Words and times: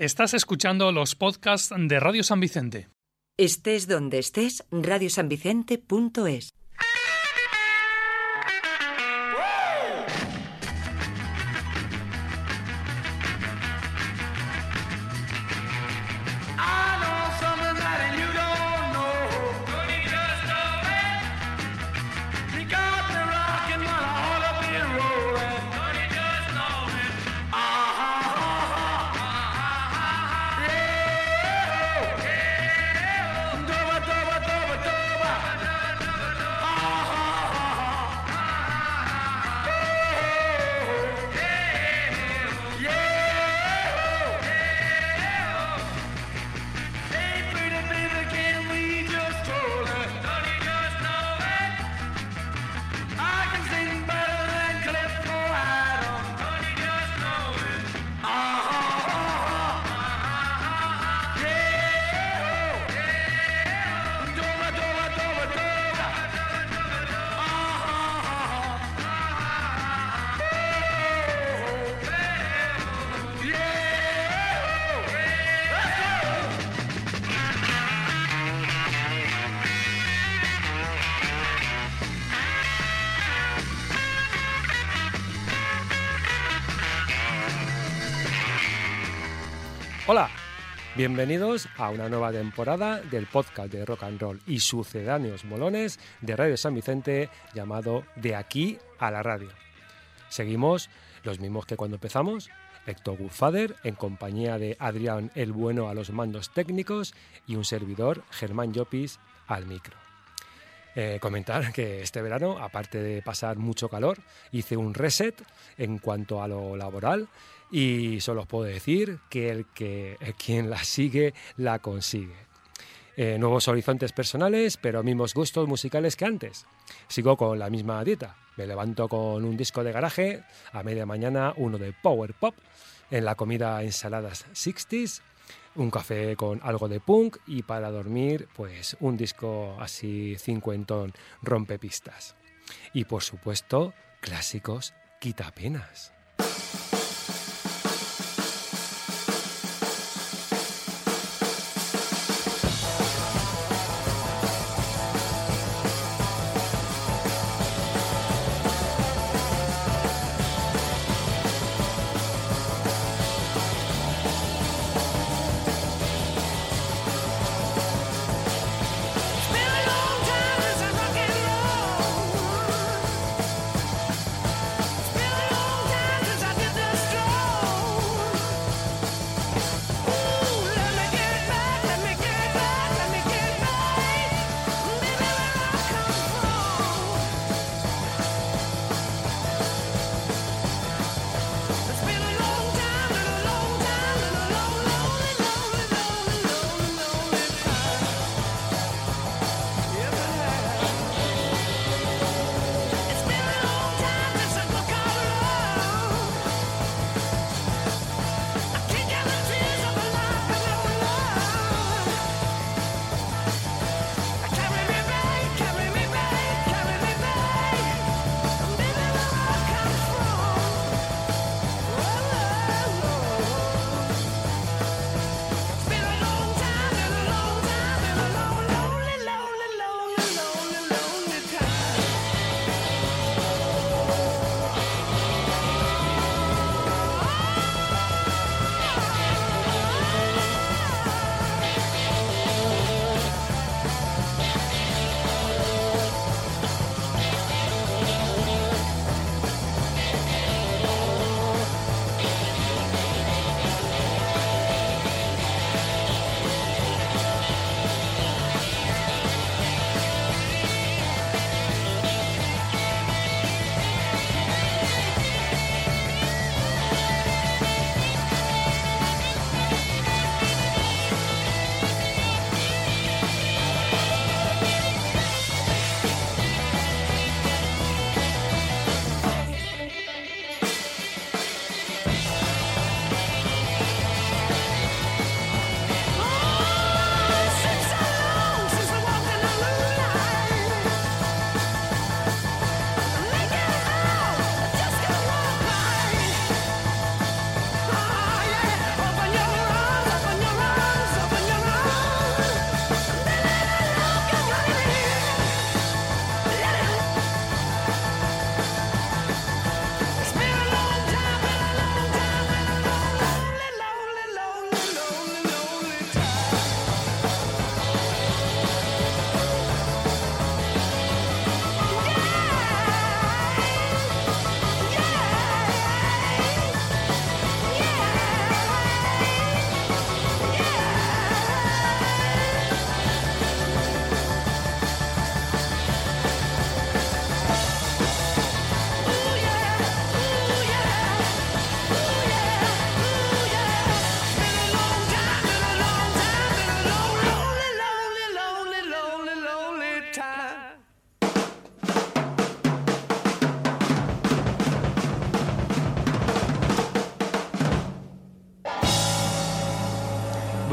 Estás 0.00 0.32
escuchando 0.32 0.92
los 0.92 1.14
podcasts 1.14 1.74
de 1.76 2.00
Radio 2.00 2.24
San 2.24 2.40
Vicente. 2.40 2.88
Estés 3.36 3.86
donde 3.86 4.18
estés, 4.18 4.64
radiosanvicente.es. 4.70 6.54
bienvenidos 91.00 91.66
a 91.78 91.88
una 91.88 92.10
nueva 92.10 92.30
temporada 92.30 93.00
del 93.00 93.26
podcast 93.26 93.72
de 93.72 93.86
rock 93.86 94.02
and 94.02 94.20
roll 94.20 94.42
y 94.46 94.60
sucedáneos 94.60 95.46
molones 95.46 95.98
de 96.20 96.36
Radio 96.36 96.58
San 96.58 96.74
Vicente 96.74 97.30
llamado 97.54 98.04
De 98.16 98.36
aquí 98.36 98.76
a 98.98 99.10
la 99.10 99.22
radio. 99.22 99.48
Seguimos 100.28 100.90
los 101.22 101.40
mismos 101.40 101.64
que 101.64 101.78
cuando 101.78 101.96
empezamos, 101.96 102.50
Héctor 102.86 103.16
Goodfather 103.16 103.76
en 103.82 103.94
compañía 103.94 104.58
de 104.58 104.76
Adrián 104.78 105.30
el 105.34 105.52
Bueno 105.52 105.88
a 105.88 105.94
los 105.94 106.10
mandos 106.10 106.52
técnicos 106.52 107.14
y 107.46 107.54
un 107.54 107.64
servidor, 107.64 108.22
Germán 108.28 108.74
Llopis, 108.74 109.20
al 109.46 109.64
micro. 109.64 110.09
Eh, 110.96 111.18
comentar 111.20 111.72
que 111.72 112.02
este 112.02 112.20
verano, 112.20 112.58
aparte 112.58 113.00
de 113.00 113.22
pasar 113.22 113.56
mucho 113.56 113.88
calor, 113.88 114.18
hice 114.50 114.76
un 114.76 114.94
reset 114.94 115.40
en 115.78 115.98
cuanto 115.98 116.42
a 116.42 116.48
lo 116.48 116.76
laboral 116.76 117.28
y 117.70 118.20
solo 118.20 118.42
os 118.42 118.46
puedo 118.48 118.64
decir 118.64 119.18
que 119.28 119.50
el 119.50 119.66
que 119.66 120.16
quien 120.36 120.68
la 120.68 120.82
sigue 120.82 121.32
la 121.56 121.78
consigue. 121.78 122.50
Eh, 123.16 123.38
nuevos 123.38 123.68
horizontes 123.68 124.12
personales, 124.12 124.76
pero 124.76 125.02
mismos 125.02 125.34
gustos 125.34 125.68
musicales 125.68 126.16
que 126.16 126.24
antes. 126.24 126.64
Sigo 127.08 127.36
con 127.36 127.58
la 127.58 127.68
misma 127.68 128.02
dieta. 128.02 128.36
Me 128.56 128.66
levanto 128.66 129.08
con 129.08 129.44
un 129.44 129.56
disco 129.56 129.84
de 129.84 129.92
garaje, 129.92 130.42
a 130.72 130.82
media 130.82 131.06
mañana 131.06 131.52
uno 131.56 131.76
de 131.76 131.92
Power 131.92 132.34
Pop, 132.34 132.54
en 133.10 133.24
la 133.24 133.34
comida 133.34 133.82
ensaladas 133.82 134.46
60s, 134.54 135.20
un 135.76 135.90
café 135.90 136.36
con 136.36 136.60
algo 136.62 136.88
de 136.88 137.00
punk 137.00 137.38
y 137.46 137.62
para 137.62 137.90
dormir, 137.90 138.48
pues 138.54 138.96
un 139.00 139.16
disco 139.16 139.76
así 139.80 140.36
cincuentón 140.38 141.12
rompepistas. 141.42 142.36
Y 142.92 143.04
por 143.04 143.22
supuesto, 143.22 143.94
clásicos 144.20 144.94
quitapenas. 145.20 146.12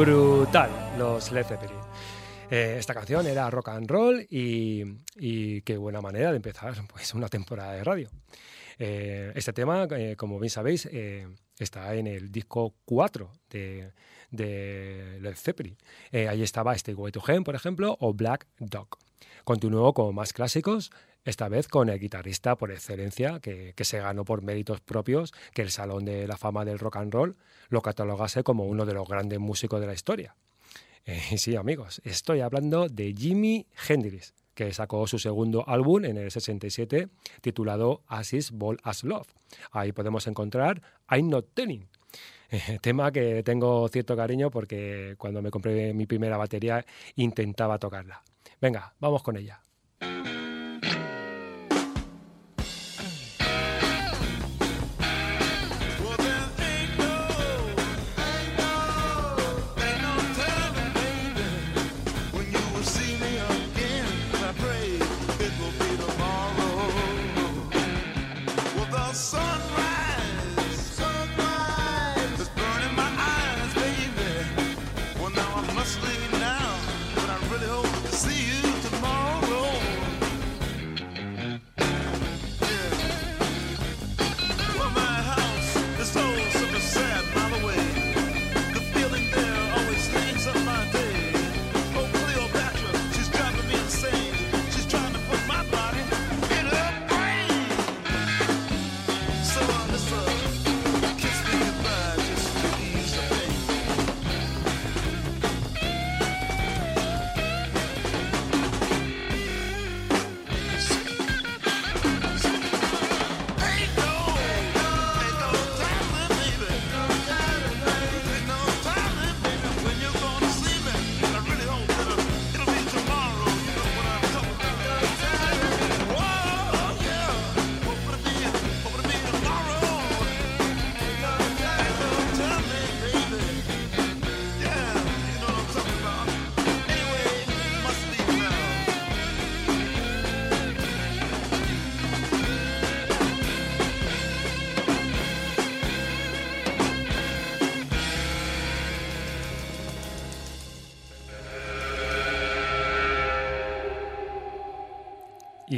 Brutal, 0.07 0.69
los 0.98 1.33
Led 1.33 1.44
Zeppelin. 1.45 1.75
Eh, 2.50 2.77
esta 2.80 2.94
canción 2.94 3.27
era 3.27 3.50
rock 3.50 3.68
and 3.68 3.92
roll 3.92 4.25
y, 4.30 5.62
qué 5.63 5.75
buena 5.77 6.00
manera 6.00 6.30
de 6.30 6.38
empezar 6.38 6.75
pues, 6.88 7.13
una 7.13 7.27
temporada 7.27 7.74
de 7.74 7.83
radio. 7.83 8.09
Eh, 8.80 9.33
este 9.36 9.51
tema, 9.51 9.86
eh, 9.92 10.15
como 10.15 10.39
bien 10.39 10.50
sabéis, 10.50 10.88
está 11.59 11.94
en 11.94 12.07
el 12.07 12.31
disco 12.31 12.75
4 12.86 13.30
de, 13.50 13.92
de 14.31 15.18
Led 15.19 15.36
Zeppelin. 15.36 15.75
ahí 16.13 16.42
estaba 16.42 16.74
este 16.74 16.94
Way 16.94 17.12
to 17.12 17.19
Heaven, 17.19 17.44
por 17.44 17.56
ejemplo, 17.56 17.98
o 18.00 18.13
Black 18.13 18.48
Dog. 18.59 18.88
Continuó 19.44 19.94
con 19.94 20.15
más 20.15 20.31
clásicos, 20.31 20.89
esta 21.28 21.50
vez 21.50 21.68
con 21.68 21.90
el 21.90 22.00
guitarrista 22.00 22.56
por 22.56 22.72
excelencia, 22.72 23.40
que, 23.42 23.74
que, 23.76 23.84
se 23.84 24.00
ganó 24.00 24.24
por 24.24 24.42
méritos 24.42 24.80
propios 24.80 25.34
que 25.54 25.62
el 25.62 25.72
Salón 25.72 26.06
de 26.06 26.26
la 26.26 26.38
Fama 26.38 26.64
del 26.64 26.80
Rock 26.80 26.98
and 26.98 27.14
Roll 27.14 27.36
lo 27.68 27.82
catalogase 27.82 28.44
como 28.44 28.66
uno 28.66 28.86
de 28.86 28.94
los 28.94 29.08
grandes 29.08 29.38
músicos 29.38 29.82
de 29.82 29.88
la 29.88 29.94
historia. 29.94 30.36
Eh, 31.06 31.38
sí, 31.38 31.58
amigos, 31.58 32.02
estoy 32.06 32.40
hablando 32.40 32.88
de 32.88 33.14
Jimi 33.14 33.68
Hendrix, 33.90 34.34
que 34.54 34.72
sacó 34.74 35.06
su 35.06 35.20
segundo 35.20 35.68
álbum 35.68 36.06
en 36.06 36.16
el 36.16 36.32
67 36.32 37.10
titulado 37.42 38.04
As 38.08 38.32
Is 38.32 38.52
Ball 38.52 38.78
As 38.84 39.04
Love. 39.04 39.28
Ahí 39.72 39.92
podemos 39.92 40.28
encontrar 40.28 40.82
I'm 41.12 41.30
Not 41.30 41.54
Telling, 41.54 41.90
eh, 42.50 42.80
tema 42.82 43.12
que 43.12 43.44
tengo 43.44 43.88
cierto 43.90 44.16
cariño 44.16 44.50
porque 44.50 45.16
cuando 45.18 45.42
me 45.42 45.52
compré 45.52 45.94
mi 45.94 46.06
primera 46.06 46.38
batería 46.38 46.86
intentaba 47.16 47.78
tocarla. 47.80 48.24
Venga, 48.62 48.94
vamos 49.00 49.24
con 49.24 49.36
ella. 49.36 49.62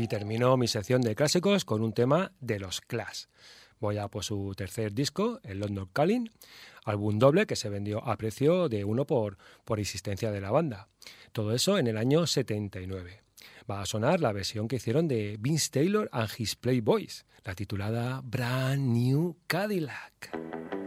Termino 0.10 0.58
mi 0.58 0.68
sección 0.68 1.02
de 1.02 1.16
clásicos 1.16 1.64
con 1.64 1.82
un 1.82 1.94
tema 1.94 2.34
de 2.42 2.60
los 2.60 2.82
Clash. 2.82 3.26
Voy 3.80 3.98
a 3.98 4.10
por 4.10 4.26
su 4.26 4.54
tercer 4.58 4.94
disco, 4.94 5.40
el 5.44 5.60
London 5.60 5.88
Calling, 5.94 6.32
álbum 6.84 7.20
doble 7.20 7.46
que 7.46 7.56
se 7.56 7.70
vendió 7.70 8.04
a 8.06 8.18
precio 8.18 8.68
de 8.68 8.84
uno 8.84 9.06
por, 9.06 9.38
por 9.64 9.80
existencia 9.80 10.32
de 10.32 10.42
la 10.42 10.52
banda. 10.52 10.90
Todo 11.32 11.54
eso 11.54 11.78
en 11.78 11.88
el 11.88 11.96
año 11.96 12.26
79. 12.26 13.22
Va 13.70 13.82
a 13.82 13.86
sonar 13.86 14.20
la 14.20 14.34
versión 14.34 14.68
que 14.68 14.78
hicieron 14.78 15.08
de 15.08 15.38
Vince 15.40 15.70
Taylor 15.72 16.10
and 16.12 16.30
His 16.38 16.56
Playboys, 16.56 17.26
la 17.46 17.54
titulada 17.54 18.22
Brand 18.24 18.82
New 18.82 19.38
Cadillac. 19.48 20.79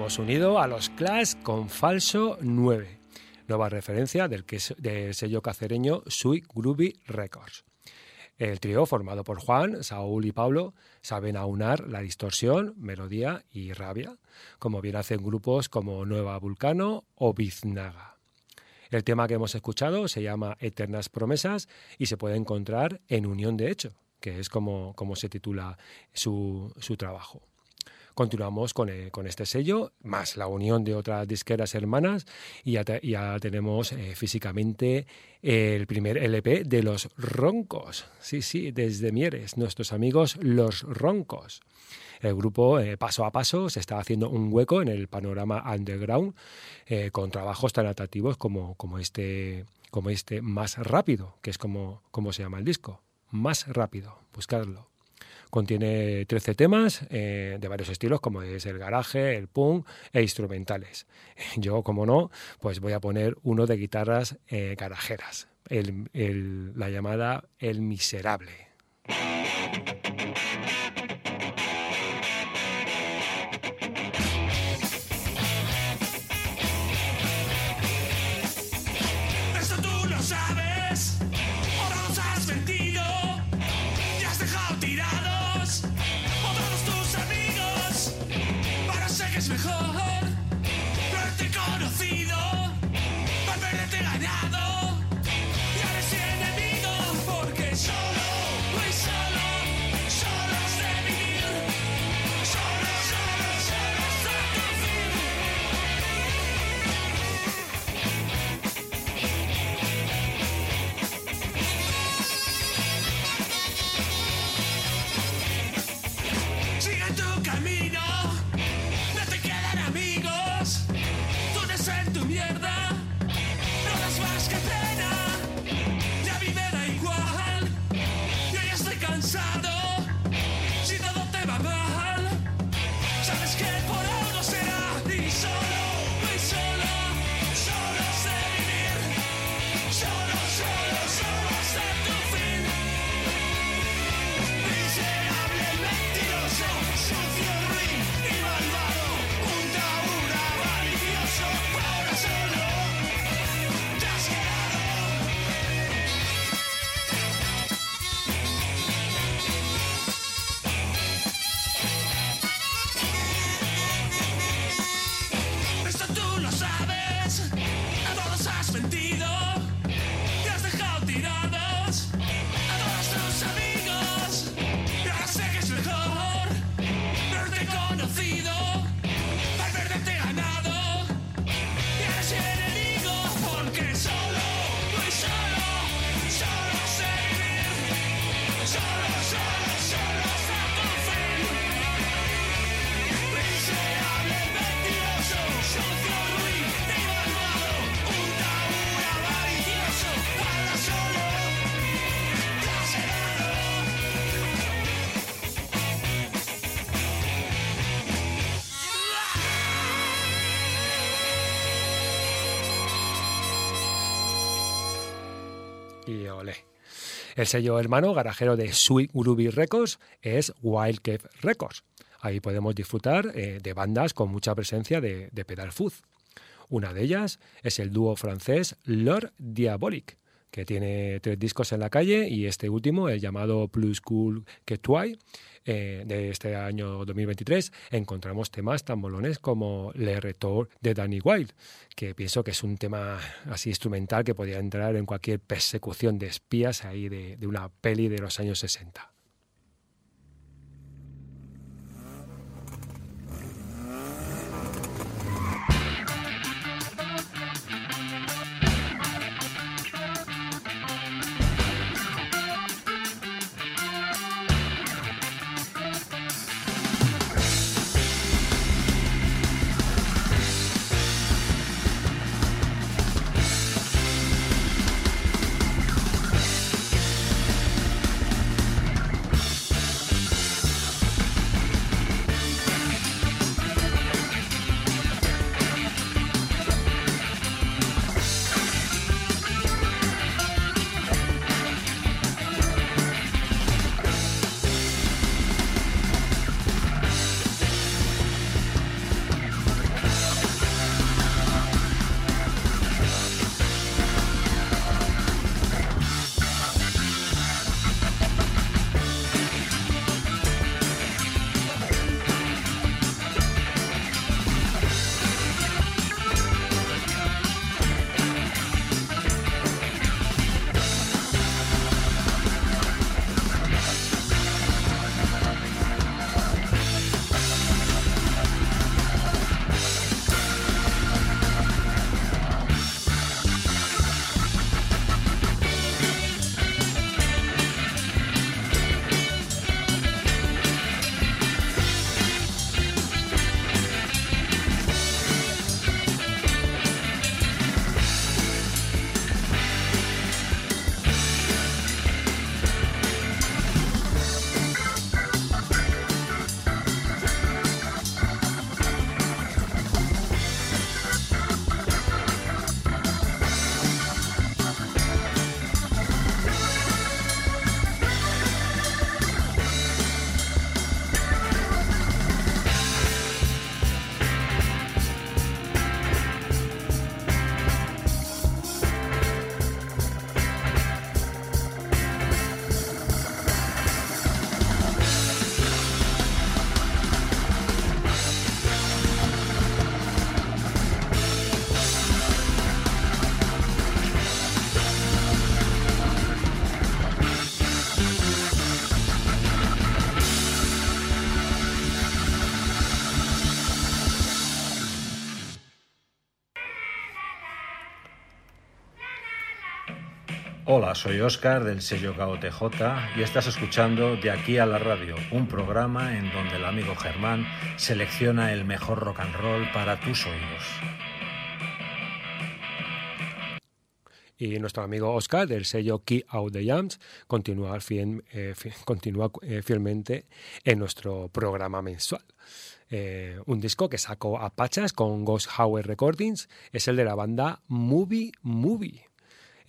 Unido 0.00 0.58
a 0.58 0.66
los 0.66 0.88
Clash 0.88 1.34
con 1.42 1.68
Falso 1.68 2.38
9, 2.40 2.98
nueva 3.48 3.68
referencia 3.68 4.28
del, 4.28 4.44
sello 5.14 5.42
cacereño 5.42 6.02
Sui 6.06 6.42
Groovy 6.54 6.98
Records. 7.06 7.64
El 8.38 8.60
trío, 8.60 8.86
formado 8.86 9.24
por 9.24 9.40
Juan, 9.40 9.84
Saúl 9.84 10.24
y 10.24 10.32
Pablo, 10.32 10.72
saben 11.02 11.36
aunar 11.36 11.86
la 11.86 12.00
distorsión, 12.00 12.72
melodía 12.78 13.44
y 13.52 13.74
rabia, 13.74 14.16
como 14.58 14.80
bien 14.80 14.96
hacen 14.96 15.22
grupos 15.22 15.68
como 15.68 16.06
Nueva 16.06 16.38
Vulcano 16.38 17.04
o 17.14 17.34
Biznaga. 17.34 18.16
El 18.88 19.04
tema 19.04 19.28
que 19.28 19.34
hemos 19.34 19.54
escuchado 19.54 20.08
se 20.08 20.22
llama 20.22 20.56
Eternas 20.60 21.10
Promesas 21.10 21.68
y 21.98 22.06
se 22.06 22.16
puede 22.16 22.36
encontrar 22.36 23.02
en 23.08 23.26
Unión 23.26 23.58
de 23.58 23.70
Hecho, 23.70 23.92
que 24.18 24.40
es 24.40 24.48
como, 24.48 24.94
se 25.14 25.28
titula 25.28 25.76
su 26.14 26.72
trabajo. 26.96 27.49
Continuamos 28.20 28.74
eh, 28.86 29.08
con, 29.10 29.26
este 29.26 29.46
sello, 29.46 29.92
más 30.02 30.36
la 30.36 30.46
unión 30.46 30.84
de 30.84 30.94
otras 30.94 31.26
disqueras 31.26 31.74
hermanas, 31.74 32.26
y 32.62 32.72
ya, 32.72 33.38
tenemos 33.40 33.92
eh, 33.92 34.14
físicamente 34.14 35.06
el 35.40 35.86
primer 35.86 36.18
LP 36.18 36.64
de 36.64 36.82
Los 36.82 37.08
Roncos. 37.16 38.04
Sí, 38.20 38.42
sí, 38.42 38.72
desde 38.72 39.10
Mieres, 39.10 39.56
nuestros 39.56 39.94
amigos 39.94 40.36
Los 40.42 40.82
Roncos. 40.82 41.62
El 42.20 42.34
grupo, 42.34 42.78
eh, 42.78 42.98
paso 42.98 43.24
a 43.24 43.32
paso, 43.32 43.70
se 43.70 43.80
está 43.80 43.98
haciendo 43.98 44.28
un 44.28 44.52
hueco 44.52 44.82
en 44.82 44.88
el 44.88 45.08
panorama 45.08 45.64
underground 45.74 46.34
con 47.12 47.30
trabajos 47.30 47.72
tan 47.72 47.86
atractivos 47.86 48.36
como, 48.36 48.74
como, 48.74 48.98
este, 48.98 49.64
como 49.90 50.10
este 50.10 50.42
Más 50.42 50.76
Rápido, 50.76 51.38
que 51.40 51.48
es 51.48 51.56
como, 51.56 52.02
como 52.10 52.34
se 52.34 52.42
llama 52.42 52.58
el 52.58 52.66
disco. 52.66 53.00
Más 53.30 53.66
Rápido, 53.66 54.18
buscarlo. 54.34 54.89
Contiene 55.50 56.24
13 56.26 56.54
temas 56.54 57.02
eh, 57.10 57.58
de 57.60 57.68
varios 57.68 57.88
estilos, 57.88 58.20
como 58.20 58.42
es 58.42 58.64
el 58.66 58.78
garaje, 58.78 59.36
el 59.36 59.48
punk 59.48 59.86
e 60.12 60.22
instrumentales. 60.22 61.06
Yo, 61.56 61.82
como 61.82 62.06
no, 62.06 62.30
pues 62.60 62.80
voy 62.80 62.92
a 62.92 63.00
poner 63.00 63.36
uno 63.42 63.66
de 63.66 63.76
guitarras 63.76 64.38
eh, 64.48 64.76
garajeras, 64.78 65.48
la 65.68 66.88
llamada 66.88 67.44
El 67.58 67.82
Miserable. 67.82 68.70
El 217.40 217.46
sello 217.46 217.80
hermano 217.80 218.12
garajero 218.12 218.54
de 218.54 218.70
Sweet 218.70 219.12
Ruby 219.14 219.48
Records 219.48 219.98
es 220.20 220.52
Wild 220.60 221.00
Cave 221.00 221.22
Records. 221.40 221.84
Ahí 222.20 222.38
podemos 222.38 222.74
disfrutar 222.74 223.32
eh, 223.34 223.60
de 223.62 223.72
bandas 223.72 224.12
con 224.12 224.30
mucha 224.30 224.54
presencia 224.54 225.00
de, 225.00 225.30
de 225.32 225.44
pedal 225.46 225.72
fuzz. 225.72 226.02
Una 226.68 226.92
de 226.92 227.02
ellas 227.02 227.40
es 227.62 227.78
el 227.78 227.94
dúo 227.94 228.14
francés 228.16 228.76
Lord 228.84 229.32
Diabolic, 229.38 230.18
que 230.50 230.64
tiene 230.64 231.20
tres 231.20 231.38
discos 231.38 231.72
en 231.72 231.80
la 231.80 231.90
calle 231.90 232.28
y 232.28 232.46
este 232.46 232.68
último, 232.68 233.08
el 233.08 233.20
llamado 233.20 233.68
Plus 233.68 234.00
Cool 234.00 234.44
que 234.64 234.78
Twy, 234.78 235.18
eh, 235.64 236.04
de 236.06 236.30
este 236.30 236.56
año 236.56 237.04
2023, 237.04 237.72
encontramos 237.90 238.50
temas 238.50 238.84
tan 238.84 238.98
molones 238.98 239.38
como 239.38 239.92
Le 239.94 240.18
Retour 240.20 240.68
de 240.80 240.94
Danny 240.94 241.20
Wilde, 241.22 241.52
que 241.94 242.14
pienso 242.14 242.42
que 242.42 242.52
es 242.52 242.62
un 242.62 242.78
tema 242.78 243.18
así 243.50 243.68
instrumental 243.68 244.24
que 244.24 244.34
podría 244.34 244.58
entrar 244.58 244.96
en 244.96 245.06
cualquier 245.06 245.38
persecución 245.38 246.18
de 246.18 246.26
espías 246.26 246.84
ahí 246.84 247.08
de, 247.08 247.36
de 247.36 247.46
una 247.46 247.68
peli 247.68 248.08
de 248.08 248.18
los 248.18 248.40
años 248.40 248.58
60. 248.58 249.09
Hola, 410.72 410.94
soy 410.94 411.20
Oscar 411.20 411.64
del 411.64 411.82
sello 411.82 412.14
KOTJ 412.16 413.18
y 413.18 413.22
estás 413.22 413.48
escuchando 413.48 414.14
De 414.14 414.30
aquí 414.30 414.56
a 414.58 414.66
la 414.66 414.78
radio, 414.78 415.16
un 415.32 415.48
programa 415.48 416.16
en 416.16 416.30
donde 416.32 416.58
el 416.58 416.64
amigo 416.64 416.94
Germán 416.94 417.44
selecciona 417.76 418.52
el 418.52 418.64
mejor 418.64 419.00
rock 419.00 419.18
and 419.18 419.34
roll 419.34 419.68
para 419.72 419.98
tus 419.98 420.24
oídos. 420.26 420.62
Y 424.38 424.60
nuestro 424.60 424.84
amigo 424.84 425.12
Oscar 425.12 425.48
del 425.48 425.64
sello 425.64 426.04
Key 426.04 426.24
Out 426.28 426.52
the 426.52 426.64
Jams 426.64 427.00
continúa, 427.26 427.76
eh, 427.90 428.54
eh, 428.54 429.62
fielmente 429.64 430.26
en 430.62 430.78
nuestro 430.78 431.30
programa 431.30 431.82
mensual. 431.82 432.22
Eh, 432.90 433.40
un 433.46 433.60
disco 433.60 433.88
que 433.88 433.98
sacó 433.98 434.38
a 434.38 434.50
Pachas 434.50 434.92
con 434.92 435.24
Ghost 435.24 435.50
Hour 435.58 435.84
Recordings 435.84 436.48
es 436.70 436.86
el 436.86 436.94
de 436.94 437.04
la 437.04 437.16
banda 437.16 437.60
Movie 437.66 438.30
Movie. 438.42 439.09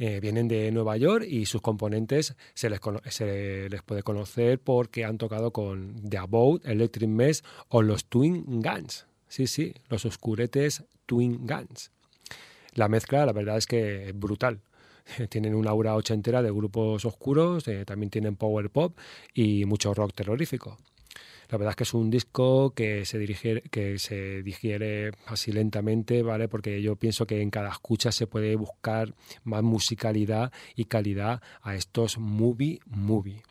Eh, 0.04 0.20
vienen 0.20 0.48
de 0.48 0.72
Nueva 0.72 0.98
York 0.98 1.28
y 1.30 1.46
sus 1.46 1.62
componentes 1.62 2.36
se 2.56 2.72
les, 2.72 2.80
se 3.12 3.70
les, 3.70 3.84
puede 3.84 4.02
conocer 4.02 4.60
porque 4.60 5.06
han 5.06 5.20
tocado 5.20 5.54
con 5.54 5.94
The 6.10 6.18
About, 6.18 6.66
Electric 6.66 7.08
Mess 7.08 7.44
o 7.68 7.84
los 7.84 8.06
Twin 8.06 8.44
Guns. 8.48 9.06
Sí, 9.28 9.46
sí, 9.46 9.76
los 9.90 10.04
oscuretes 10.06 10.86
Twin 11.06 11.46
Guns. 11.46 11.92
La 12.74 12.88
mezcla, 12.88 13.28
la 13.28 13.32
verdad 13.32 13.58
es 13.58 13.68
que 13.68 14.10
es 14.10 14.20
brutal. 14.20 14.62
Tienen 15.30 15.54
una 15.54 15.70
aura 15.70 15.94
ochentera 15.94 16.42
de 16.42 16.50
grupos 16.50 17.06
oscuros, 17.06 17.68
eh, 17.68 17.86
también 17.86 18.10
tienen 18.10 18.36
power 18.36 18.72
pop 18.72 18.98
y 19.36 19.66
mucho 19.66 19.94
rock 19.94 20.16
terrorífico. 20.16 20.80
La 21.52 21.58
verdad 21.58 21.72
es 21.72 21.76
que 21.76 21.84
es 21.84 21.94
un 21.94 22.10
disco 22.10 22.74
que 22.74 23.04
se, 23.04 23.20
dirige, 23.20 23.62
que 23.64 24.00
se 24.00 24.42
digiere 24.42 25.12
así 25.26 25.52
lentamente, 25.52 26.24
¿vale? 26.24 26.48
Porque 26.48 26.82
yo 26.82 26.96
pienso 26.96 27.28
que 27.28 27.42
en 27.42 27.50
cada 27.50 27.70
escucha 27.70 28.14
se 28.14 28.26
puede 28.26 28.56
buscar 28.56 29.14
más 29.44 29.62
musicalidad 29.62 30.54
y 30.76 30.86
calidad 30.86 31.42
a 31.62 31.76
estos 31.76 32.18
movie 32.18 32.80
movie. 32.86 33.44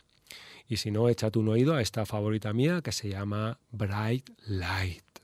Y 0.67 0.79
si 0.79 0.91
no, 0.91 1.11
échate 1.11 1.39
un 1.39 1.49
oído 1.49 1.75
a 1.75 1.83
esta 1.83 2.07
favorita 2.07 2.55
mía 2.55 2.81
que 2.83 2.93
se 2.93 3.11
llama 3.11 3.59
Bright 3.71 4.31
Light. 4.47 5.20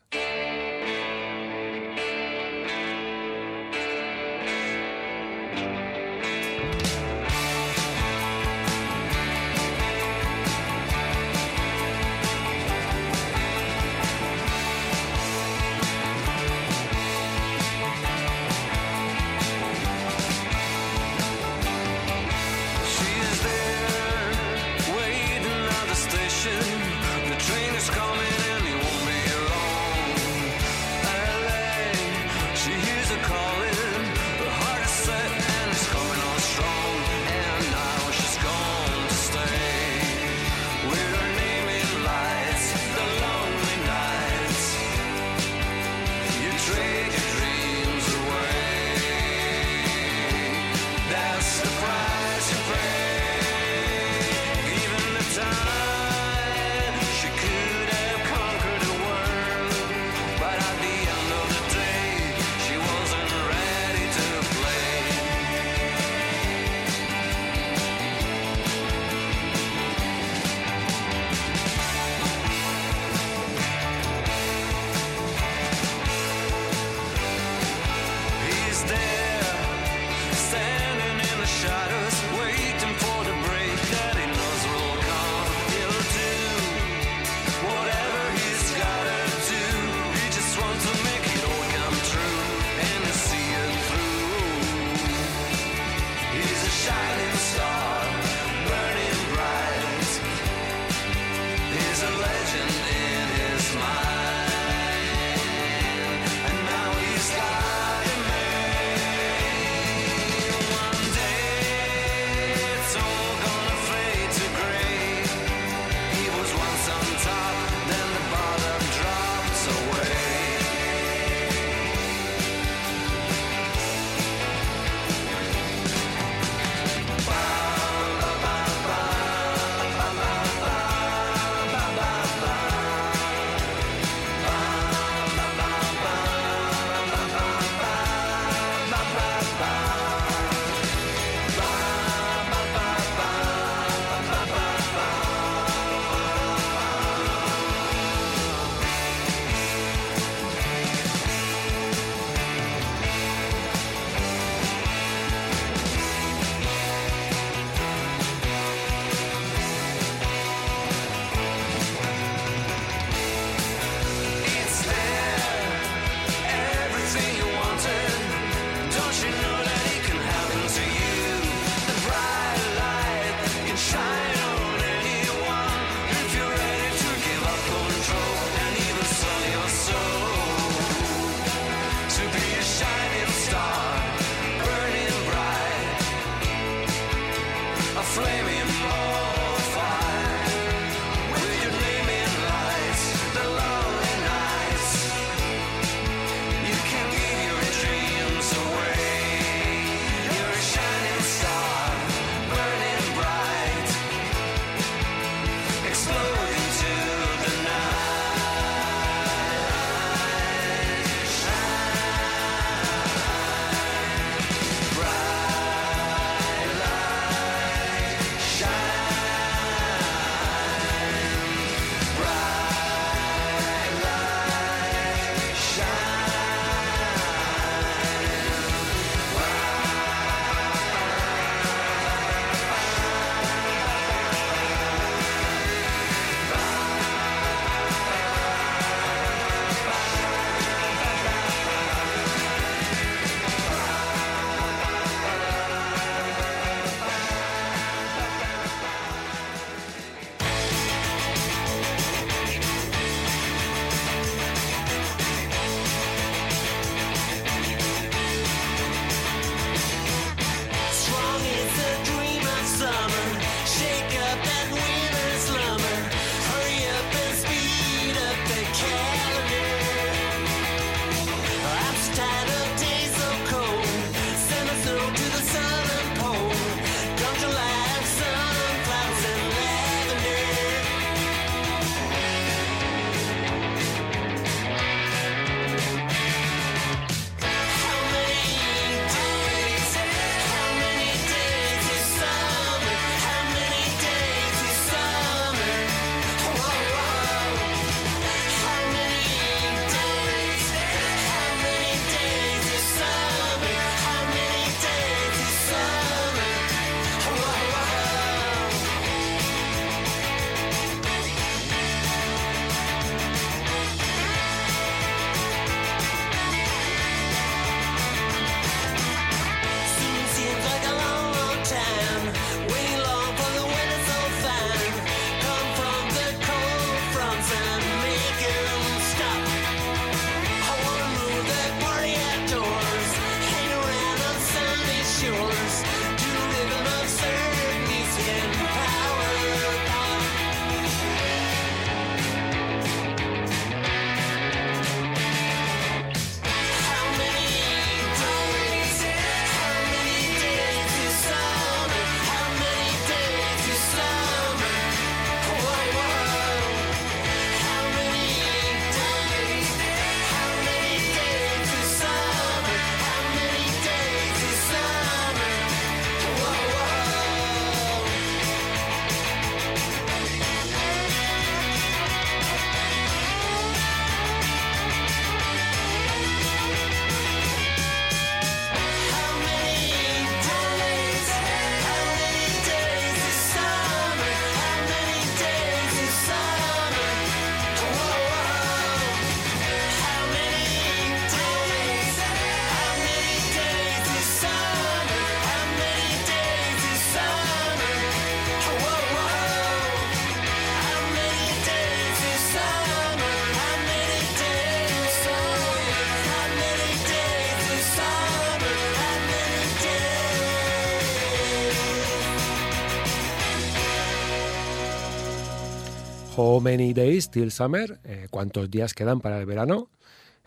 How 416.38 416.60
Many 416.60 416.92
Days 416.92 417.30
Till 417.30 417.50
Summer, 417.50 417.98
eh, 418.04 418.26
¿cuántos 418.30 418.70
días 418.70 418.92
quedan 418.92 419.20
para 419.20 419.40
el 419.40 419.46
verano? 419.46 419.88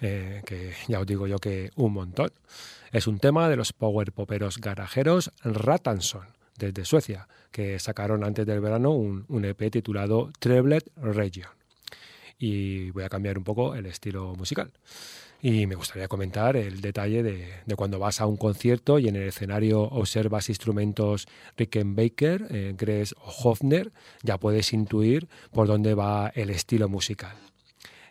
Eh, 0.01 0.43
que 0.45 0.73
ya 0.87 0.99
os 0.99 1.07
digo 1.07 1.25
yo 1.25 1.39
que 1.39 1.71
un 1.77 1.93
montón. 1.93 2.31
Es 2.91 3.07
un 3.07 3.17
tema 3.17 3.49
de 3.49 3.55
los 3.55 3.73
power 3.73 4.11
poperos 4.11 4.59
garajeros 4.59 5.31
Ratanson, 5.43 6.27
desde 6.59 6.85
Suecia, 6.85 7.27
que 7.49 7.79
sacaron 7.79 8.23
antes 8.23 8.45
del 8.45 8.61
verano 8.61 8.91
un, 8.91 9.25
un 9.29 9.45
EP 9.45 9.71
titulado 9.71 10.31
Treblet 10.37 10.91
Region. 10.95 11.49
Y 12.37 12.91
voy 12.91 13.03
a 13.03 13.09
cambiar 13.09 13.39
un 13.39 13.43
poco 13.43 13.73
el 13.73 13.87
estilo 13.87 14.35
musical. 14.35 14.71
Y 15.41 15.67
me 15.67 15.75
gustaría 15.75 16.09
comentar 16.09 16.57
el 16.57 16.81
detalle 16.81 17.23
de, 17.23 17.75
cuando 17.77 17.97
vas 17.97 18.19
a 18.19 18.25
un 18.25 18.35
concierto 18.35 18.99
y 18.99 19.07
en 19.07 19.15
el 19.15 19.29
escenario 19.29 19.81
observas 19.83 20.49
instrumentos 20.49 21.27
Rickenbacker, 21.55 22.47
eh, 22.49 23.05
o 23.15 23.49
Hofner, 23.49 23.91
ya 24.21 24.37
puedes 24.37 24.73
intuir 24.73 25.29
por 25.51 25.67
dónde 25.67 25.93
va 25.93 26.29
el 26.35 26.49
estilo 26.49 26.89
musical. 26.89 27.37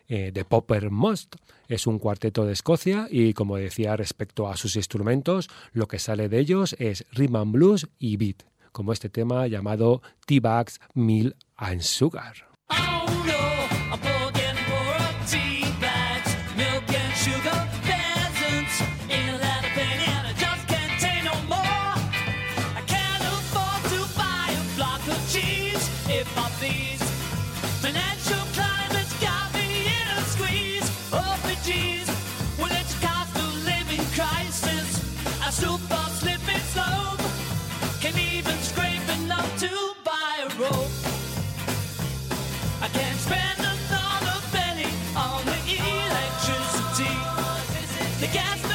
Eh, 0.09 0.31
The 0.33 0.47
Popper 0.47 0.91
Most 0.91 1.37
es 1.69 1.87
un 1.87 1.99
cuarteto 1.99 2.47
de 2.47 2.55
Escocia 2.55 3.09
y, 3.11 3.35
como 3.35 3.59
decía 3.59 3.95
respecto 3.95 4.49
a 4.49 4.57
sus 4.57 4.77
instrumentos, 4.77 5.51
lo 5.73 5.87
que 5.87 5.99
sale 5.99 6.31
de 6.31 6.39
ellos 6.39 6.75
es 6.79 7.05
rhythm 7.13 7.37
and 7.37 7.53
blues 7.53 7.89
y 7.99 8.17
beat, 8.17 8.45
como 8.73 8.95
este 8.95 9.11
tema 9.11 9.47
llamado 9.49 10.01
T-Bags, 10.25 10.81
Mill 10.95 11.37
and 11.57 11.83
Sugar. 11.83 12.49
De 48.21 48.68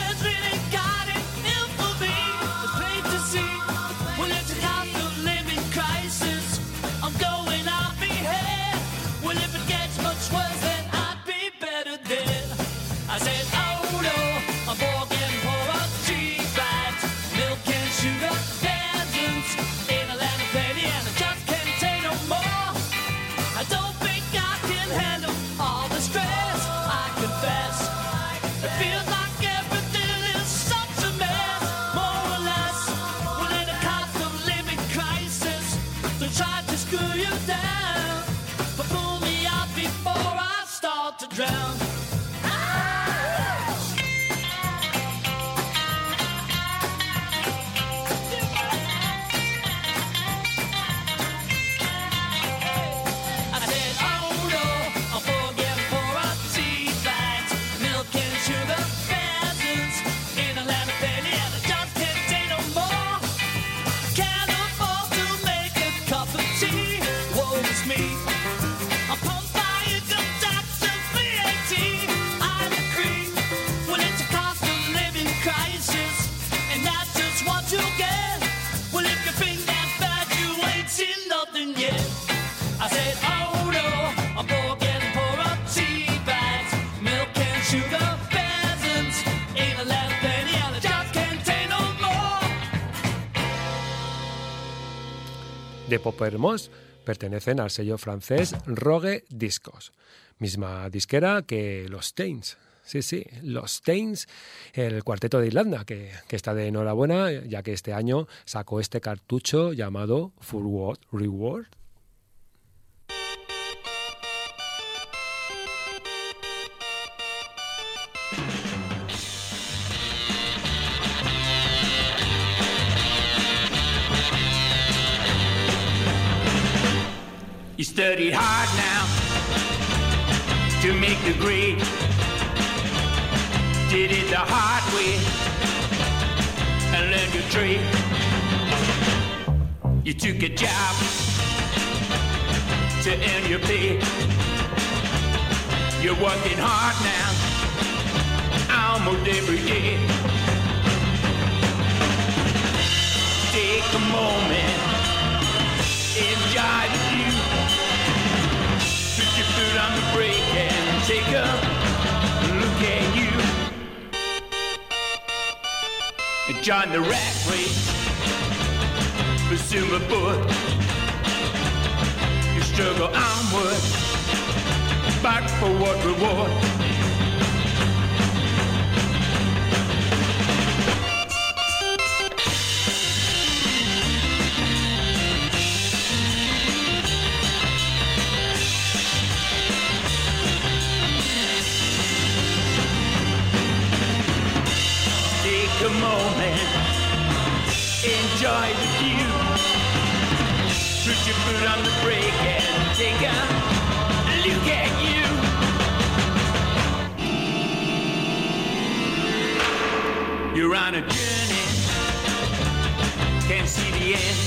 Poppermos 96.24 96.72
pertenecen 97.04 97.60
al 97.60 97.70
sello 97.70 97.98
francés 97.98 98.56
Rogue 98.66 99.26
Discos, 99.28 99.92
misma 100.40 100.90
disquera 100.90 101.42
que 101.42 101.86
los 101.90 102.14
Tains. 102.14 102.58
Sí, 102.86 103.02
sí, 103.02 103.26
los 103.42 103.82
Tains, 103.82 104.30
el 104.72 105.04
cuarteto 105.04 105.42
de 105.42 105.48
Irlanda, 105.48 105.84
que, 105.84 106.12
que, 106.30 106.38
está 106.38 106.54
de 106.54 106.68
enhorabuena, 106.68 107.30
ya 107.30 107.62
que 107.62 107.74
este 107.74 107.92
año 107.92 108.30
sacó 108.46 108.80
este 108.80 109.02
cartucho 109.02 109.74
llamado 109.74 110.32
Full 110.40 110.96
Reward 111.12 111.68
You 127.84 127.88
studied 127.88 128.34
hard 128.34 128.70
now 128.80 129.04
to 130.82 130.94
make 131.02 131.20
the 131.26 131.34
grade. 131.38 131.80
Did 133.90 134.10
it 134.10 134.30
the 134.30 134.40
hard 134.40 134.86
way 134.96 135.20
and 136.96 137.12
learned 137.12 137.34
your 137.36 137.44
trade. 137.52 137.84
You 140.06 140.14
took 140.14 140.42
a 140.44 140.56
job 140.56 140.96
to 143.04 143.12
earn 143.12 143.50
your 143.50 143.60
pay. 143.60 144.00
You're 146.02 146.22
working 146.24 146.60
hard 146.64 146.96
now, 147.04 147.32
almost 148.94 149.28
every 149.28 149.60
day. 149.68 150.00
Take 153.52 153.94
a 153.94 154.00
moment, 154.16 154.80
enjoy 156.16 157.03
take 161.06 161.28
a 161.28 161.44
look 162.62 162.82
at 162.82 163.16
you. 163.16 163.32
Join 166.62 166.92
the 166.94 167.02
rat 167.02 167.36
race, 167.52 167.92
pursue 169.50 169.86
my 169.92 170.00
foot. 170.08 170.40
You 172.56 172.62
struggle 172.62 173.08
onward, 173.08 173.82
back 175.22 175.50
for 175.60 175.72
what 175.78 175.98
reward? 176.06 176.93
joy 198.44 198.70
with 198.82 198.98
you. 199.08 199.24
Put 201.06 201.20
your 201.28 201.38
foot 201.44 201.64
on 201.72 201.80
the 201.82 201.94
brake 202.04 202.42
and 202.44 202.92
take 202.98 203.22
a 203.24 203.40
look 204.44 204.68
at 204.68 204.92
you. 205.06 205.24
You're 210.58 210.76
on 210.76 210.94
a 210.96 211.02
journey, 211.16 211.66
can't 213.48 213.70
see 213.70 213.92
the 213.98 214.16
end. 214.20 214.40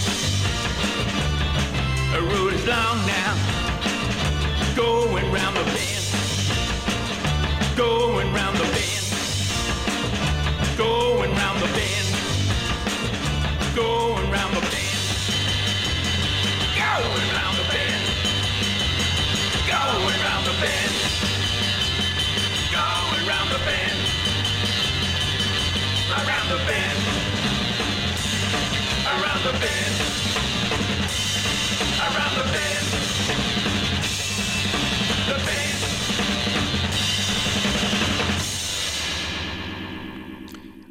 A 2.17 2.21
road 2.21 2.53
is 2.53 2.67
long 2.67 2.99
now, 3.07 3.33
going 4.77 5.33
round 5.33 5.57
the 5.57 5.65
bend, 5.75 6.05
going 7.79 8.31
round 8.35 8.59
the 8.59 8.65
bend. 8.65 8.76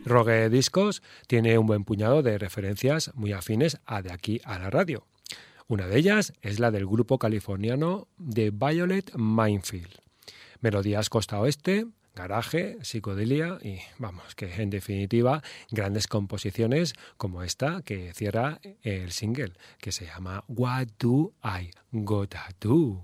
Rogue 0.05 0.49
Discos 0.49 1.01
tiene 1.27 1.57
un 1.57 1.65
buen 1.65 1.83
puñado 1.83 2.21
de 2.21 2.37
referencias 2.37 3.11
muy 3.15 3.33
afines 3.33 3.79
a 3.85 4.01
de 4.01 4.13
aquí 4.13 4.39
a 4.45 4.59
la 4.59 4.69
radio. 4.69 5.05
Una 5.67 5.87
de 5.87 5.97
ellas 5.97 6.33
es 6.41 6.59
la 6.59 6.69
del 6.69 6.85
grupo 6.85 7.17
californiano 7.17 8.07
The 8.17 8.51
Violet 8.51 9.11
Minefield. 9.15 9.97
Melodías 10.61 11.09
costa 11.09 11.39
oeste, 11.39 11.87
garaje, 12.15 12.77
psicodelia 12.81 13.57
y, 13.63 13.79
vamos, 13.97 14.35
que 14.35 14.61
en 14.61 14.69
definitiva, 14.69 15.41
grandes 15.71 16.07
composiciones 16.07 16.93
como 17.17 17.41
esta 17.41 17.81
que 17.81 18.13
cierra 18.13 18.61
el 18.83 19.11
single, 19.11 19.53
que 19.79 19.91
se 19.91 20.05
llama 20.05 20.43
What 20.47 20.87
Do 20.99 21.33
I 21.43 21.71
Gotta 21.91 22.47
Do? 22.61 23.03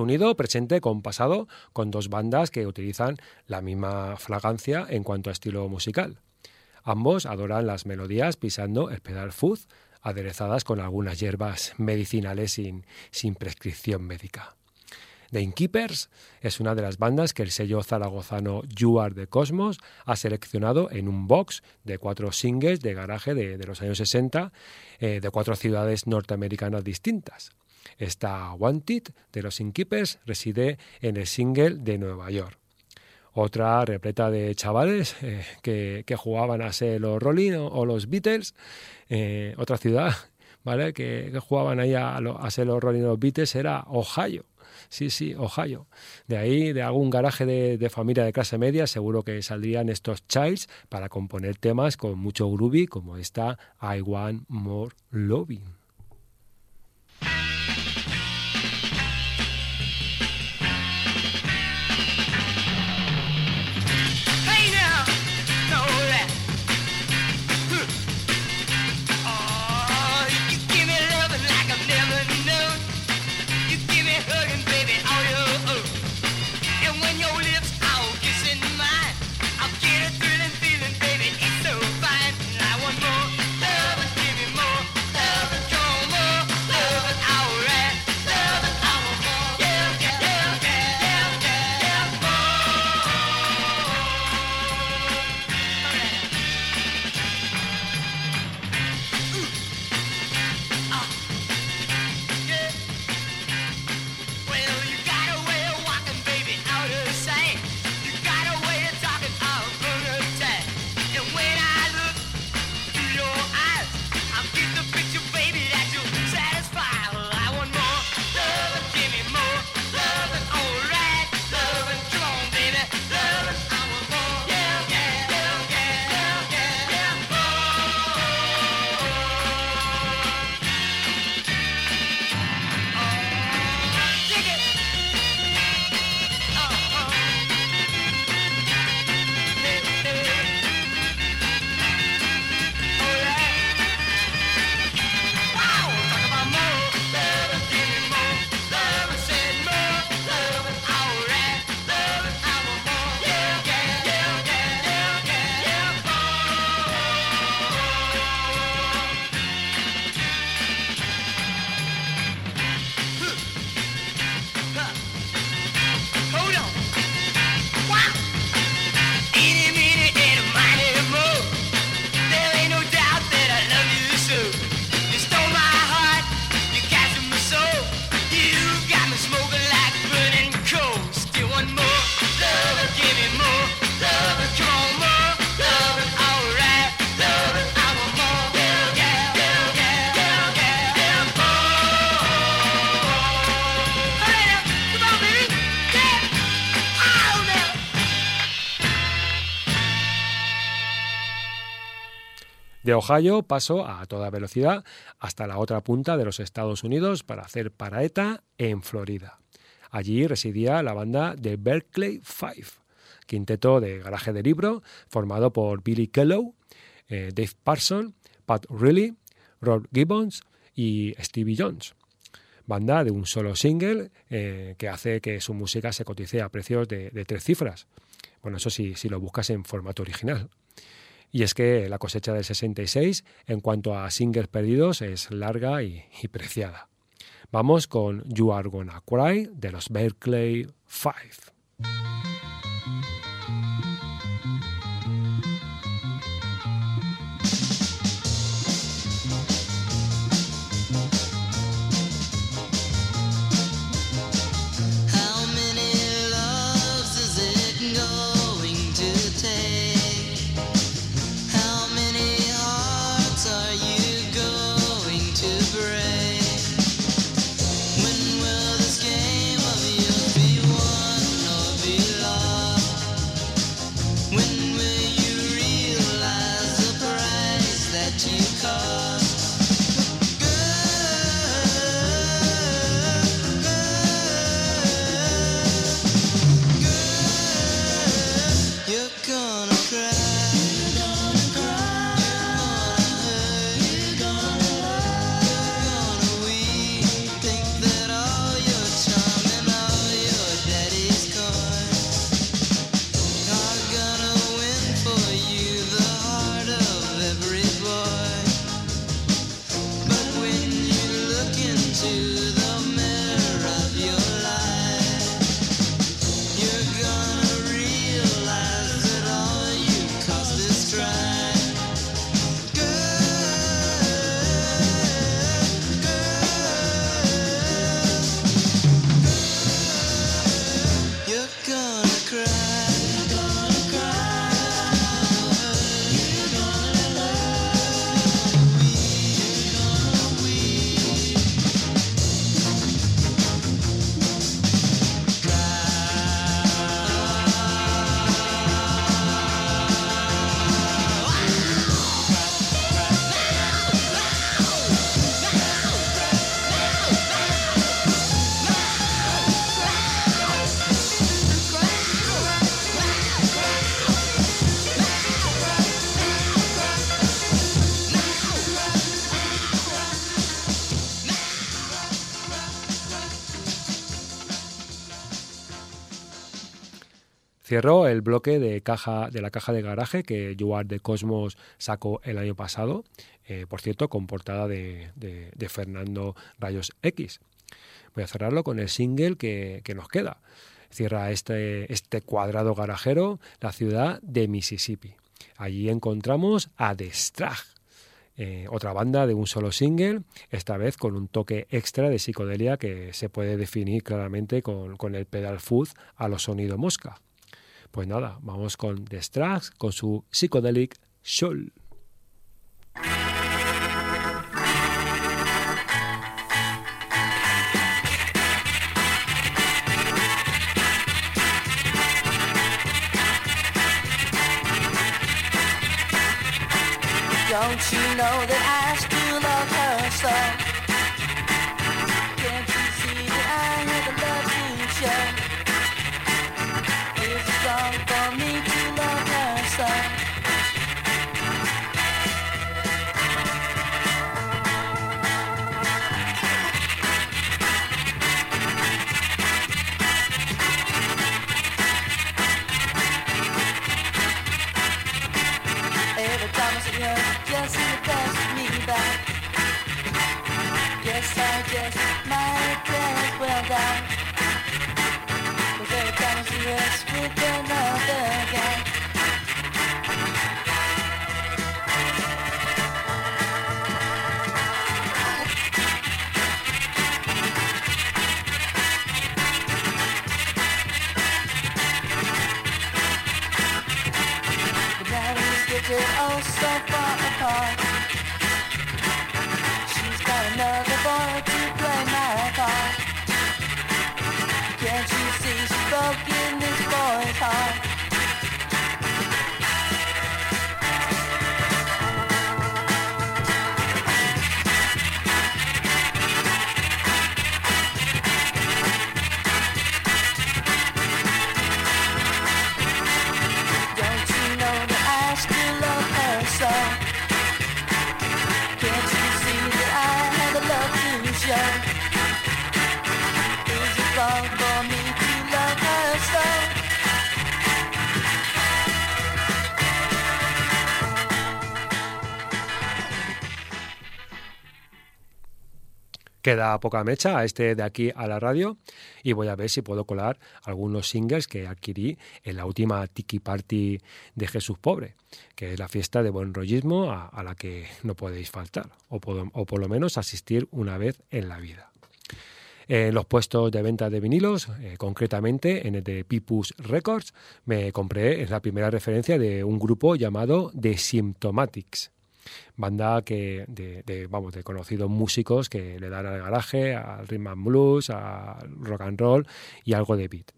Unido 0.00 0.34
presente 0.36 0.80
con 0.80 1.02
pasado 1.02 1.48
con 1.72 1.90
dos 1.90 2.08
bandas 2.08 2.50
que 2.50 2.66
utilizan 2.66 3.16
la 3.46 3.60
misma 3.60 4.16
fragancia 4.16 4.86
en 4.88 5.04
cuanto 5.04 5.30
a 5.30 5.32
estilo 5.32 5.68
musical. 5.68 6.18
Ambos 6.82 7.26
adoran 7.26 7.66
las 7.66 7.86
melodías 7.86 8.36
pisando 8.36 8.90
el 8.90 9.00
pedal 9.00 9.32
fuzz, 9.32 9.68
aderezadas 10.02 10.64
con 10.64 10.80
algunas 10.80 11.20
hierbas 11.20 11.74
medicinales 11.76 12.52
sin, 12.52 12.86
sin 13.10 13.34
prescripción 13.34 14.02
médica. 14.02 14.56
The 15.30 15.40
Innkeepers 15.40 16.10
es 16.40 16.58
una 16.58 16.74
de 16.74 16.82
las 16.82 16.98
bandas 16.98 17.34
que 17.34 17.42
el 17.42 17.52
sello 17.52 17.82
zaragozano 17.84 18.62
You 18.64 18.98
Are 18.98 19.14
the 19.14 19.28
Cosmos 19.28 19.78
ha 20.04 20.16
seleccionado 20.16 20.90
en 20.90 21.08
un 21.08 21.28
box 21.28 21.62
de 21.84 21.98
cuatro 21.98 22.32
singles 22.32 22.80
de 22.80 22.94
garaje 22.94 23.34
de, 23.34 23.56
de 23.56 23.66
los 23.66 23.80
años 23.80 23.98
60 23.98 24.52
eh, 24.98 25.20
de 25.20 25.30
cuatro 25.30 25.54
ciudades 25.54 26.08
norteamericanas 26.08 26.82
distintas. 26.82 27.52
Esta 27.98 28.52
Wanted 28.54 29.04
de 29.32 29.42
los 29.42 29.60
Innkeepers 29.60 30.18
reside 30.26 30.78
en 31.00 31.16
el 31.16 31.26
single 31.26 31.76
de 31.78 31.98
Nueva 31.98 32.30
York. 32.30 32.58
Otra 33.32 33.84
repleta 33.84 34.30
de 34.30 34.54
chavales 34.54 35.16
eh, 35.22 35.44
que, 35.62 36.02
que 36.06 36.16
jugaban 36.16 36.62
a 36.62 36.72
ser 36.72 37.00
los 37.00 37.22
Rolling 37.22 37.52
o, 37.52 37.86
los 37.86 38.08
Beatles. 38.08 38.54
Eh, 39.08 39.54
otra 39.56 39.76
ciudad 39.76 40.12
¿vale? 40.64 40.92
que, 40.92 41.30
que 41.32 41.38
jugaban 41.38 41.78
ahí 41.78 41.94
a, 41.94 42.16
a 42.16 42.50
ser 42.50 42.66
los 42.66 42.82
Rolling 42.82 43.02
o 43.02 43.08
los 43.08 43.20
Beatles 43.20 43.54
era 43.54 43.84
Ohio. 43.86 44.46
Sí, 44.88 45.10
sí, 45.10 45.34
Ohio. 45.34 45.86
De 46.26 46.36
ahí, 46.36 46.72
de 46.72 46.82
algún 46.82 47.10
garaje 47.10 47.46
de, 47.46 47.78
de 47.78 47.90
familia 47.90 48.24
de 48.24 48.32
clase 48.32 48.58
media, 48.58 48.86
seguro 48.86 49.22
que 49.22 49.40
saldrían 49.42 49.88
estos 49.88 50.26
Childs 50.26 50.68
para 50.88 51.08
componer 51.08 51.56
temas 51.56 51.96
con 51.96 52.18
mucho 52.18 52.50
groovy, 52.50 52.86
como 52.86 53.16
esta 53.16 53.58
I 53.80 54.00
Want 54.00 54.44
More 54.48 54.94
Loving. 55.10 55.79
De 202.90 202.94
Ohio 202.94 203.44
paso 203.44 203.86
a 203.86 204.04
toda 204.06 204.30
velocidad 204.30 204.84
hasta 205.20 205.46
la 205.46 205.58
otra 205.58 205.80
punta 205.80 206.16
de 206.16 206.24
los 206.24 206.40
Estados 206.40 206.82
Unidos 206.82 207.22
para 207.22 207.42
hacer 207.42 207.70
paraeta 207.70 208.42
en 208.58 208.82
Florida. 208.82 209.38
Allí 209.92 210.26
residía 210.26 210.82
la 210.82 210.92
banda 210.92 211.36
de 211.36 211.56
Berkeley 211.56 212.20
Five, 212.24 212.66
quinteto 213.28 213.78
de 213.78 214.00
garaje 214.00 214.32
de 214.32 214.42
libro 214.42 214.82
formado 215.06 215.52
por 215.52 215.84
Billy 215.84 216.08
Kellow, 216.08 216.56
eh, 217.08 217.30
Dave 217.32 217.52
Parson, 217.62 218.16
Pat 218.44 218.66
Riley, 218.68 219.14
Rob 219.60 219.86
Gibbons 219.94 220.42
y 220.74 221.14
Stevie 221.20 221.54
Jones. 221.56 221.94
Banda 222.66 223.04
de 223.04 223.12
un 223.12 223.24
solo 223.24 223.54
single 223.54 224.10
eh, 224.30 224.74
que 224.78 224.88
hace 224.88 225.20
que 225.20 225.40
su 225.40 225.54
música 225.54 225.92
se 225.92 226.04
cotice 226.04 226.42
a 226.42 226.48
precios 226.48 226.88
de, 226.88 227.10
de 227.10 227.24
tres 227.24 227.44
cifras. 227.44 227.86
Bueno, 228.42 228.56
eso 228.56 228.68
sí, 228.68 228.96
si 228.96 229.08
lo 229.08 229.20
buscas 229.20 229.48
en 229.50 229.64
formato 229.64 230.02
original. 230.02 230.50
Y 231.32 231.42
es 231.42 231.54
que 231.54 231.88
la 231.88 231.98
cosecha 231.98 232.32
del 232.32 232.44
66, 232.44 233.24
en 233.46 233.60
cuanto 233.60 233.96
a 233.96 234.10
singles 234.10 234.48
perdidos, 234.48 235.02
es 235.02 235.30
larga 235.30 235.82
y, 235.82 236.04
y 236.22 236.28
preciada. 236.28 236.88
Vamos 237.52 237.86
con 237.86 238.22
You 238.26 238.52
Are 238.52 238.68
Gonna 238.68 239.02
Cry 239.04 239.50
de 239.52 239.72
los 239.72 239.88
Berkeley 239.88 240.66
Five. 240.86 242.29
Cierro 377.70 378.08
el 378.08 378.20
bloque 378.20 378.58
de, 378.58 378.80
caja, 378.80 379.30
de 379.30 379.40
la 379.40 379.52
caja 379.52 379.72
de 379.72 379.80
garaje 379.80 380.24
que 380.24 380.56
Are 380.74 380.88
the 380.88 380.98
Cosmos 380.98 381.56
sacó 381.78 382.20
el 382.24 382.36
año 382.36 382.56
pasado, 382.56 383.04
eh, 383.46 383.64
por 383.68 383.80
cierto, 383.80 384.08
con 384.08 384.26
portada 384.26 384.66
de, 384.66 385.12
de- 385.14 385.52
de 385.54 385.68
Fernando 385.68 386.34
Rayos 386.58 386.90
X. 387.00 387.38
Voy 388.12 388.24
a 388.24 388.26
cerrarlo 388.26 388.64
con 388.64 388.80
el 388.80 388.88
single 388.88 389.36
que, 389.36 389.84
nos 389.94 390.08
queda. 390.08 390.38
Cierra 390.90 391.30
este, 391.30 391.92
este 391.92 392.22
cuadrado 392.22 392.74
garajero 392.74 393.38
la 393.60 393.70
ciudad 393.70 394.20
de 394.22 394.48
Mississippi. 394.48 395.14
Allí 395.56 395.90
encontramos 395.90 396.70
a 396.76 396.96
The 396.96 397.12
eh, 398.36 398.66
otra 398.68 398.92
banda 398.92 399.28
de 399.28 399.34
un 399.34 399.46
solo 399.46 399.70
single, 399.70 400.22
esta 400.50 400.76
vez 400.76 400.96
con 400.96 401.14
un 401.14 401.28
toque 401.28 401.68
extra 401.70 402.10
de 402.10 402.18
psicodelia 402.18 402.78
que 402.78 403.12
se 403.12 403.28
puede 403.28 403.56
definir 403.56 404.02
claramente 404.02 404.60
con, 404.60 405.14
el 405.14 405.26
pedal 405.26 405.60
fuzz 405.60 405.94
a 406.16 406.26
los 406.26 406.42
sonido 406.42 406.76
mosca. 406.76 407.20
Pues 407.90 408.06
nada, 408.06 408.38
vamos 408.42 408.76
con 408.76 409.04
The 409.04 409.20
Strax 409.20 409.70
con 409.72 409.92
su 409.92 410.24
Psychedelic 410.30 410.96
Soul. 411.22 411.72
Don't 427.50 427.92
you 427.92 427.98
know 428.16 428.46
that 428.46 428.89
Queda 536.50 536.80
poca 536.80 537.04
mecha 537.04 537.38
a 537.38 537.44
este 537.44 537.76
de 537.76 537.84
aquí 537.84 538.10
a 538.12 538.26
la 538.26 538.40
radio 538.40 538.76
y 539.22 539.34
voy 539.34 539.46
a 539.46 539.54
ver 539.54 539.70
si 539.70 539.82
puedo 539.82 540.04
colar 540.04 540.40
algunos 540.64 541.08
singles 541.08 541.46
que 541.46 541.68
adquirí 541.68 542.18
en 542.42 542.56
la 542.56 542.66
última 542.66 543.06
Tiki 543.06 543.38
Party 543.38 544.00
de 544.34 544.48
Jesús 544.48 544.76
Pobre, 544.76 545.14
que 545.54 545.74
es 545.74 545.78
la 545.78 545.86
fiesta 545.86 546.24
de 546.24 546.30
buen 546.30 546.52
rollismo 546.52 547.12
a, 547.12 547.40
la 547.44 547.54
que 547.54 547.86
no 548.02 548.16
podéis 548.16 548.50
faltar, 548.50 548.90
o 549.08 549.20
por, 549.20 549.48
o 549.52 549.64
por 549.64 549.78
lo 549.78 549.88
menos 549.88 550.18
asistir 550.18 550.66
una 550.72 550.98
vez 550.98 551.22
en 551.30 551.48
la 551.48 551.60
vida. 551.60 551.92
En 552.88 553.14
los 553.14 553.26
puestos 553.26 553.70
de 553.70 553.82
venta 553.82 554.10
de 554.10 554.18
vinilos, 554.18 554.70
eh, 554.80 554.96
concretamente 554.98 555.86
en 555.86 555.94
el 555.94 556.02
de 556.02 556.24
Pipus 556.24 556.74
Records, 556.78 557.32
me 557.64 557.92
compré, 557.92 558.42
es 558.42 558.50
la 558.50 558.58
primera 558.58 558.90
referencia 558.90 559.38
de 559.38 559.62
un 559.62 559.78
grupo 559.78 560.16
llamado 560.16 560.72
The 560.74 560.98
Symptomatics 560.98 562.10
banda 562.76 563.22
que 563.22 563.64
de, 563.68 564.02
de, 564.02 564.26
vamos 564.26 564.54
de 564.54 564.62
conocidos 564.62 565.10
músicos 565.10 565.68
que 565.68 565.98
le 565.98 566.08
dan 566.08 566.26
al 566.26 566.40
garaje, 566.40 566.94
al 566.94 567.26
rhythm 567.26 567.46
and 567.48 567.64
blues, 567.64 568.10
al 568.10 568.70
rock 568.80 569.02
and 569.02 569.20
roll 569.20 569.46
y 569.84 569.94
algo 569.94 570.16
de 570.16 570.28
beat. 570.28 570.52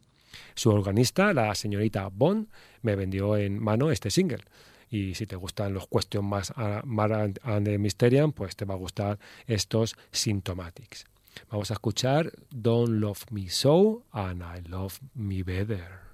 Su 0.55 0.71
organista, 0.71 1.33
la 1.33 1.55
señorita 1.55 2.09
Bond, 2.09 2.49
me 2.83 2.97
vendió 2.97 3.37
en 3.37 3.63
mano 3.63 3.91
este 3.91 4.11
single. 4.11 4.45
Y 4.91 5.15
si 5.15 5.27
te 5.27 5.37
gustan 5.37 5.73
los 5.73 5.89
Question 5.89 6.27
más 6.27 6.53
and 6.57 7.79
Mysterium, 7.79 8.33
pues 8.33 8.57
te 8.57 8.67
va 8.67 8.75
a 8.75 8.79
gustar 8.79 9.19
estos 9.47 9.97
Symptomatics. 10.11 11.07
Vamos 11.51 11.71
a 11.71 11.75
escuchar 11.75 12.33
Don't 12.51 13.01
Love 13.01 13.25
Me 13.31 13.49
So 13.49 14.05
and 14.13 14.43
I 14.43 14.69
Love 14.69 14.99
Me 15.15 15.43
Better. 15.43 16.12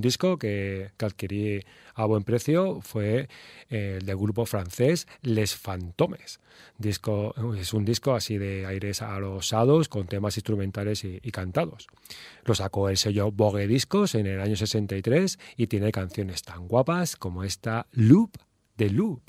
Un 0.00 0.02
disco 0.02 0.38
que, 0.38 0.92
adquirí 0.98 1.60
a 1.94 2.06
buen 2.06 2.24
precio 2.24 2.80
fue 2.80 3.28
eh, 3.68 3.98
el 4.00 4.06
del 4.06 4.16
grupo 4.16 4.46
francés 4.46 5.06
Les 5.20 5.54
Fantomes. 5.54 6.40
Disco, 6.78 7.34
es 7.54 7.74
un 7.74 7.84
disco 7.84 8.14
así 8.14 8.38
de 8.38 8.64
aires 8.64 9.02
alosados 9.02 9.90
con 9.90 10.06
temas 10.06 10.38
instrumentales 10.38 11.04
y, 11.04 11.20
cantados. 11.32 11.86
Lo 12.46 12.54
sacó 12.54 12.88
el 12.88 12.96
sello 12.96 13.30
Vogue 13.30 13.66
Discos 13.66 14.14
en 14.14 14.26
el 14.26 14.40
año 14.40 14.56
63 14.56 15.38
y 15.58 15.66
tiene 15.66 15.92
canciones 15.92 16.44
tan 16.44 16.66
guapas 16.66 17.16
como 17.16 17.44
esta 17.44 17.86
Loop 17.92 18.38
de 18.78 18.88
Loop. 18.88 19.20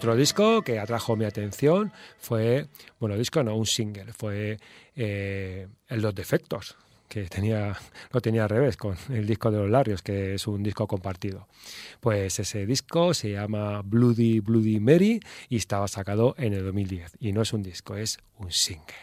Otro 0.00 0.16
disco 0.16 0.62
que 0.62 0.78
atrajo 0.78 1.14
mi 1.14 1.26
atención 1.26 1.92
fue, 2.18 2.68
bueno, 2.98 3.18
disco 3.18 3.42
no, 3.42 3.54
un 3.54 3.66
single, 3.66 4.14
fue 4.14 4.56
eh, 4.96 5.68
Los 5.90 6.14
Defectos, 6.14 6.74
que 7.06 7.24
tenía, 7.24 7.76
lo 8.10 8.22
tenía 8.22 8.44
al 8.44 8.48
revés 8.48 8.78
con 8.78 8.96
el 9.10 9.26
disco 9.26 9.50
de 9.50 9.58
los 9.58 9.68
Larios, 9.68 10.00
que 10.00 10.36
es 10.36 10.46
un 10.46 10.62
disco 10.62 10.86
compartido. 10.86 11.48
Pues 12.00 12.38
ese 12.38 12.64
disco 12.64 13.12
se 13.12 13.32
llama 13.32 13.82
Bloody 13.84 14.40
Bloody 14.40 14.80
Mary 14.80 15.20
y 15.50 15.58
estaba 15.58 15.86
sacado 15.86 16.34
en 16.38 16.54
el 16.54 16.64
2010. 16.64 17.18
Y 17.20 17.32
no 17.32 17.42
es 17.42 17.52
un 17.52 17.62
disco, 17.62 17.94
es 17.94 18.20
un 18.38 18.50
single. 18.50 18.96